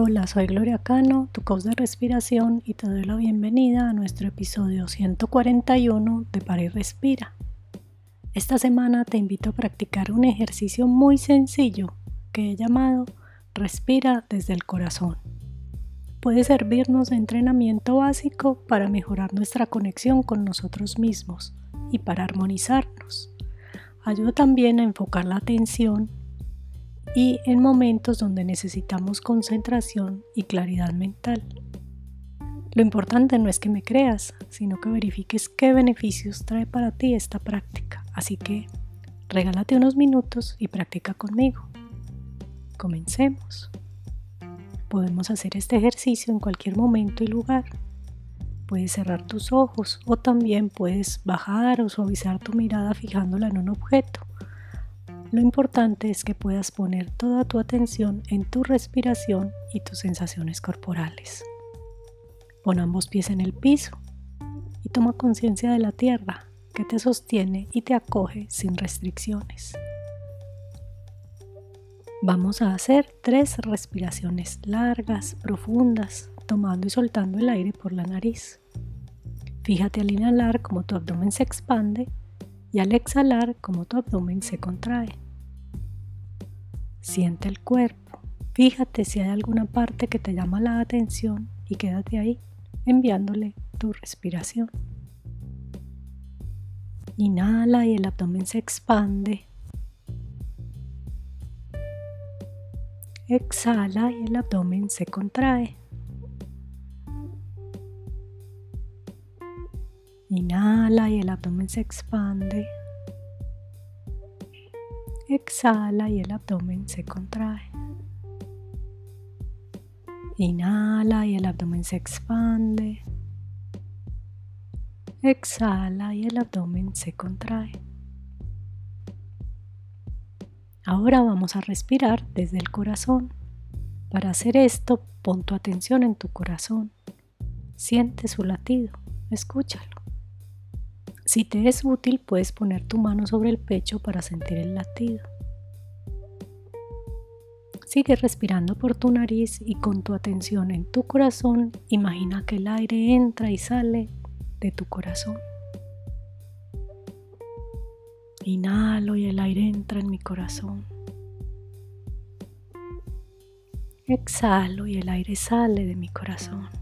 Hola, 0.00 0.28
soy 0.28 0.46
Gloria 0.46 0.78
Cano, 0.78 1.28
tu 1.32 1.42
coach 1.42 1.64
de 1.64 1.72
respiración 1.72 2.62
y 2.64 2.74
te 2.74 2.88
doy 2.88 3.02
la 3.02 3.16
bienvenida 3.16 3.90
a 3.90 3.92
nuestro 3.92 4.28
episodio 4.28 4.86
141 4.86 6.24
de 6.30 6.40
Para 6.40 6.62
y 6.62 6.68
Respira. 6.68 7.34
Esta 8.32 8.58
semana 8.58 9.04
te 9.04 9.16
invito 9.16 9.50
a 9.50 9.54
practicar 9.54 10.12
un 10.12 10.22
ejercicio 10.22 10.86
muy 10.86 11.18
sencillo 11.18 11.94
que 12.30 12.52
he 12.52 12.54
llamado 12.54 13.06
Respira 13.54 14.24
desde 14.30 14.54
el 14.54 14.62
corazón. 14.62 15.16
Puede 16.20 16.44
servirnos 16.44 17.10
de 17.10 17.16
entrenamiento 17.16 17.96
básico 17.96 18.64
para 18.68 18.88
mejorar 18.88 19.34
nuestra 19.34 19.66
conexión 19.66 20.22
con 20.22 20.44
nosotros 20.44 21.00
mismos 21.00 21.56
y 21.90 21.98
para 21.98 22.22
armonizarnos. 22.22 23.34
Ayuda 24.04 24.30
también 24.30 24.78
a 24.78 24.84
enfocar 24.84 25.24
la 25.24 25.38
atención 25.38 26.08
y 27.14 27.40
en 27.44 27.60
momentos 27.60 28.18
donde 28.18 28.44
necesitamos 28.44 29.20
concentración 29.20 30.24
y 30.34 30.44
claridad 30.44 30.92
mental. 30.92 31.42
Lo 32.74 32.82
importante 32.82 33.38
no 33.38 33.48
es 33.48 33.58
que 33.58 33.70
me 33.70 33.82
creas, 33.82 34.34
sino 34.50 34.80
que 34.80 34.88
verifiques 34.88 35.48
qué 35.48 35.72
beneficios 35.72 36.44
trae 36.44 36.66
para 36.66 36.92
ti 36.92 37.14
esta 37.14 37.38
práctica. 37.38 38.04
Así 38.12 38.36
que 38.36 38.66
regálate 39.28 39.76
unos 39.76 39.96
minutos 39.96 40.54
y 40.58 40.68
practica 40.68 41.14
conmigo. 41.14 41.68
Comencemos. 42.76 43.70
Podemos 44.88 45.30
hacer 45.30 45.56
este 45.56 45.76
ejercicio 45.76 46.32
en 46.32 46.38
cualquier 46.38 46.76
momento 46.76 47.24
y 47.24 47.26
lugar. 47.26 47.64
Puedes 48.66 48.92
cerrar 48.92 49.26
tus 49.26 49.52
ojos 49.52 49.98
o 50.06 50.16
también 50.16 50.68
puedes 50.68 51.20
bajar 51.24 51.80
o 51.80 51.88
suavizar 51.88 52.38
tu 52.38 52.52
mirada 52.52 52.94
fijándola 52.94 53.48
en 53.48 53.58
un 53.58 53.70
objeto. 53.70 54.27
Lo 55.30 55.42
importante 55.42 56.10
es 56.10 56.24
que 56.24 56.34
puedas 56.34 56.70
poner 56.70 57.10
toda 57.10 57.44
tu 57.44 57.58
atención 57.58 58.22
en 58.28 58.44
tu 58.46 58.62
respiración 58.62 59.52
y 59.74 59.80
tus 59.80 59.98
sensaciones 59.98 60.62
corporales. 60.62 61.44
Pon 62.64 62.78
ambos 62.78 63.08
pies 63.08 63.28
en 63.28 63.42
el 63.42 63.52
piso 63.52 63.98
y 64.82 64.88
toma 64.88 65.12
conciencia 65.12 65.70
de 65.70 65.80
la 65.80 65.92
tierra 65.92 66.46
que 66.74 66.84
te 66.84 66.98
sostiene 66.98 67.68
y 67.72 67.82
te 67.82 67.92
acoge 67.92 68.46
sin 68.48 68.76
restricciones. 68.76 69.74
Vamos 72.22 72.62
a 72.62 72.74
hacer 72.74 73.06
tres 73.22 73.58
respiraciones 73.58 74.60
largas, 74.64 75.36
profundas, 75.42 76.30
tomando 76.46 76.86
y 76.86 76.90
soltando 76.90 77.38
el 77.38 77.50
aire 77.50 77.72
por 77.74 77.92
la 77.92 78.04
nariz. 78.04 78.60
Fíjate 79.62 80.00
al 80.00 80.10
inhalar 80.10 80.62
como 80.62 80.84
tu 80.84 80.96
abdomen 80.96 81.32
se 81.32 81.42
expande 81.42 82.08
y 82.78 82.80
al 82.80 82.94
exhalar 82.94 83.56
como 83.60 83.86
tu 83.86 83.96
abdomen 83.96 84.40
se 84.40 84.58
contrae. 84.58 85.08
Siente 87.00 87.48
el 87.48 87.58
cuerpo. 87.58 88.20
Fíjate 88.52 89.04
si 89.04 89.18
hay 89.18 89.30
alguna 89.30 89.64
parte 89.64 90.06
que 90.06 90.20
te 90.20 90.32
llama 90.32 90.60
la 90.60 90.78
atención 90.78 91.48
y 91.68 91.74
quédate 91.74 92.20
ahí 92.20 92.38
enviándole 92.86 93.56
tu 93.78 93.92
respiración. 93.92 94.70
Inhala 97.16 97.84
y 97.84 97.96
el 97.96 98.06
abdomen 98.06 98.46
se 98.46 98.58
expande. 98.58 99.48
Exhala 103.26 104.12
y 104.12 104.22
el 104.22 104.36
abdomen 104.36 104.88
se 104.88 105.04
contrae. 105.04 105.76
Inhala 110.30 111.08
y 111.08 111.20
el 111.20 111.30
abdomen 111.30 111.70
se 111.70 111.80
expande. 111.80 112.66
Exhala 115.26 116.10
y 116.10 116.20
el 116.20 116.30
abdomen 116.30 116.86
se 116.86 117.02
contrae. 117.02 117.70
Inhala 120.36 121.24
y 121.24 121.36
el 121.36 121.46
abdomen 121.46 121.82
se 121.82 121.96
expande. 121.96 123.02
Exhala 125.22 126.14
y 126.14 126.24
el 126.24 126.36
abdomen 126.36 126.94
se 126.94 127.14
contrae. 127.14 127.72
Ahora 130.84 131.22
vamos 131.22 131.56
a 131.56 131.62
respirar 131.62 132.28
desde 132.34 132.58
el 132.58 132.70
corazón. 132.70 133.32
Para 134.10 134.30
hacer 134.30 134.58
esto, 134.58 135.06
pon 135.22 135.42
tu 135.42 135.54
atención 135.54 136.02
en 136.02 136.16
tu 136.16 136.28
corazón. 136.28 136.92
Siente 137.76 138.28
su 138.28 138.44
latido, 138.44 138.92
escúchalo. 139.30 140.07
Si 141.28 141.44
te 141.44 141.68
es 141.68 141.84
útil, 141.84 142.20
puedes 142.20 142.52
poner 142.52 142.86
tu 142.88 142.96
mano 142.96 143.26
sobre 143.26 143.50
el 143.50 143.58
pecho 143.58 143.98
para 143.98 144.22
sentir 144.22 144.56
el 144.56 144.74
latido. 144.74 145.28
Sigue 147.84 148.16
respirando 148.16 148.76
por 148.76 148.94
tu 148.94 149.10
nariz 149.10 149.60
y 149.60 149.74
con 149.74 150.02
tu 150.02 150.14
atención 150.14 150.70
en 150.70 150.86
tu 150.86 151.02
corazón, 151.02 151.72
imagina 151.88 152.46
que 152.46 152.56
el 152.56 152.66
aire 152.66 153.14
entra 153.14 153.50
y 153.50 153.58
sale 153.58 154.08
de 154.58 154.72
tu 154.72 154.86
corazón. 154.86 155.36
Inhalo 158.44 159.14
y 159.14 159.26
el 159.26 159.38
aire 159.38 159.68
entra 159.68 160.00
en 160.00 160.08
mi 160.08 160.18
corazón. 160.18 160.86
Exhalo 164.06 164.86
y 164.86 164.96
el 164.96 165.10
aire 165.10 165.36
sale 165.36 165.84
de 165.84 165.94
mi 165.94 166.08
corazón. 166.08 166.77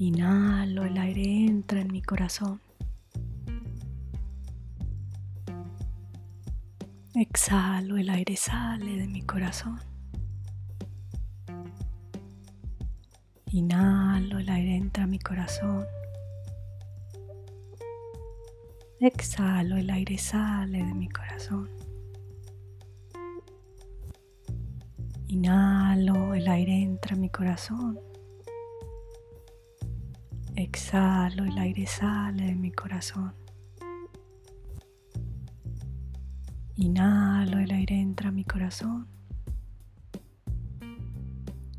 Inhalo, 0.00 0.84
el 0.84 0.96
aire 0.96 1.46
entra 1.46 1.80
en 1.80 1.90
mi 1.90 2.00
corazón. 2.02 2.60
Exhalo, 7.16 7.96
el 7.96 8.08
aire 8.08 8.36
sale 8.36 8.96
de 8.96 9.08
mi 9.08 9.22
corazón. 9.22 9.80
Inhalo, 13.50 14.38
el 14.38 14.48
aire 14.48 14.76
entra 14.76 15.02
a 15.02 15.06
mi 15.08 15.18
corazón. 15.18 15.84
Exhalo, 19.00 19.78
el 19.78 19.90
aire 19.90 20.16
sale 20.16 20.78
de 20.78 20.94
mi 20.94 21.08
corazón. 21.08 21.68
Inhalo, 25.26 26.34
el 26.34 26.46
aire 26.46 26.82
entra 26.82 27.16
a 27.16 27.18
mi 27.18 27.30
corazón. 27.30 28.07
Exhalo, 30.60 31.44
el 31.44 31.56
aire 31.56 31.86
sale 31.86 32.46
de 32.46 32.54
mi 32.56 32.72
corazón. 32.72 33.32
Inhalo, 36.74 37.60
el 37.60 37.70
aire 37.70 38.00
entra 38.00 38.30
a 38.30 38.32
mi 38.32 38.42
corazón. 38.42 39.06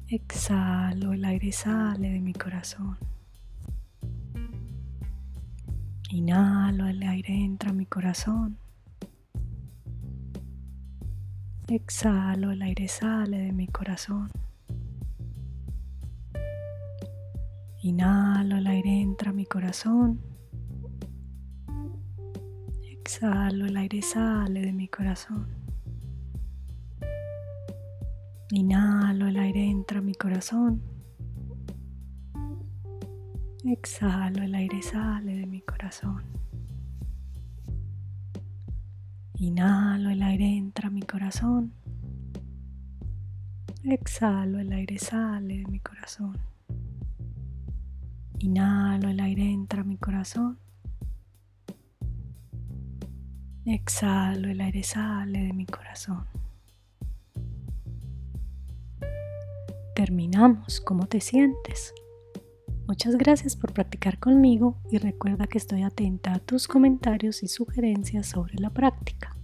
Exhalo, 0.08 1.12
el 1.12 1.26
aire 1.26 1.52
sale 1.52 2.10
de 2.10 2.22
mi 2.22 2.32
corazón. 2.32 2.98
Inhalo, 6.12 6.88
el 6.88 7.04
aire 7.04 7.34
entra 7.34 7.72
a 7.72 7.74
mi 7.74 7.86
corazón. 7.86 8.58
Exhalo, 11.68 12.52
el 12.52 12.62
aire 12.62 12.88
sale 12.88 13.40
de 13.40 13.52
mi 13.52 13.68
corazón. 13.68 14.30
Inhalo, 17.82 18.58
el 18.58 18.68
aire 18.68 19.02
entra 19.02 19.30
a 19.32 19.34
mi 19.34 19.46
corazón. 19.46 20.20
Exhalo, 22.92 23.68
el 23.68 23.78
aire 23.78 24.02
sale 24.02 24.62
de 24.62 24.74
mi 24.74 24.90
corazón. 24.90 25.48
Inhalo, 28.52 29.28
el 29.28 29.38
aire 29.38 29.70
entra 29.70 30.00
a 30.00 30.02
mi 30.02 30.14
corazón. 30.14 30.82
Exhalo, 33.64 34.44
el 34.44 34.56
aire 34.56 34.82
sale 34.82 35.36
de 35.36 35.46
mi 35.46 35.62
corazón. 35.62 36.24
Inhalo, 39.36 40.10
el 40.10 40.22
aire 40.22 40.58
entra 40.58 40.90
a 40.90 40.92
mi 40.92 41.04
corazón. 41.04 41.72
Exhalo, 43.86 44.60
el 44.60 44.74
aire 44.74 45.00
sale 45.00 45.60
de 45.60 45.66
mi 45.66 45.80
corazón. 45.80 46.49
Inhalo, 48.40 49.10
el 49.10 49.20
aire 49.20 49.52
entra 49.52 49.82
a 49.82 49.84
mi 49.84 49.98
corazón. 49.98 50.58
Exhalo, 53.66 54.48
el 54.48 54.62
aire 54.62 54.82
sale 54.84 55.44
de 55.44 55.54
mi 55.54 55.66
corazón. 55.66 56.26
Terminamos. 59.94 60.80
¿Cómo 60.80 61.08
te 61.08 61.20
sientes? 61.20 61.94
Muchas 62.88 63.18
gracias 63.18 63.56
por 63.56 63.74
practicar 63.74 64.18
conmigo 64.18 64.78
y 64.90 64.98
recuerda 64.98 65.46
que 65.46 65.58
estoy 65.58 65.84
atenta 65.84 66.34
a 66.34 66.40
tus 66.40 66.68
comentarios 66.68 67.44
y 67.44 67.48
sugerencias 67.48 68.28
sobre 68.28 68.56
la 68.56 68.70
práctica. 68.70 69.36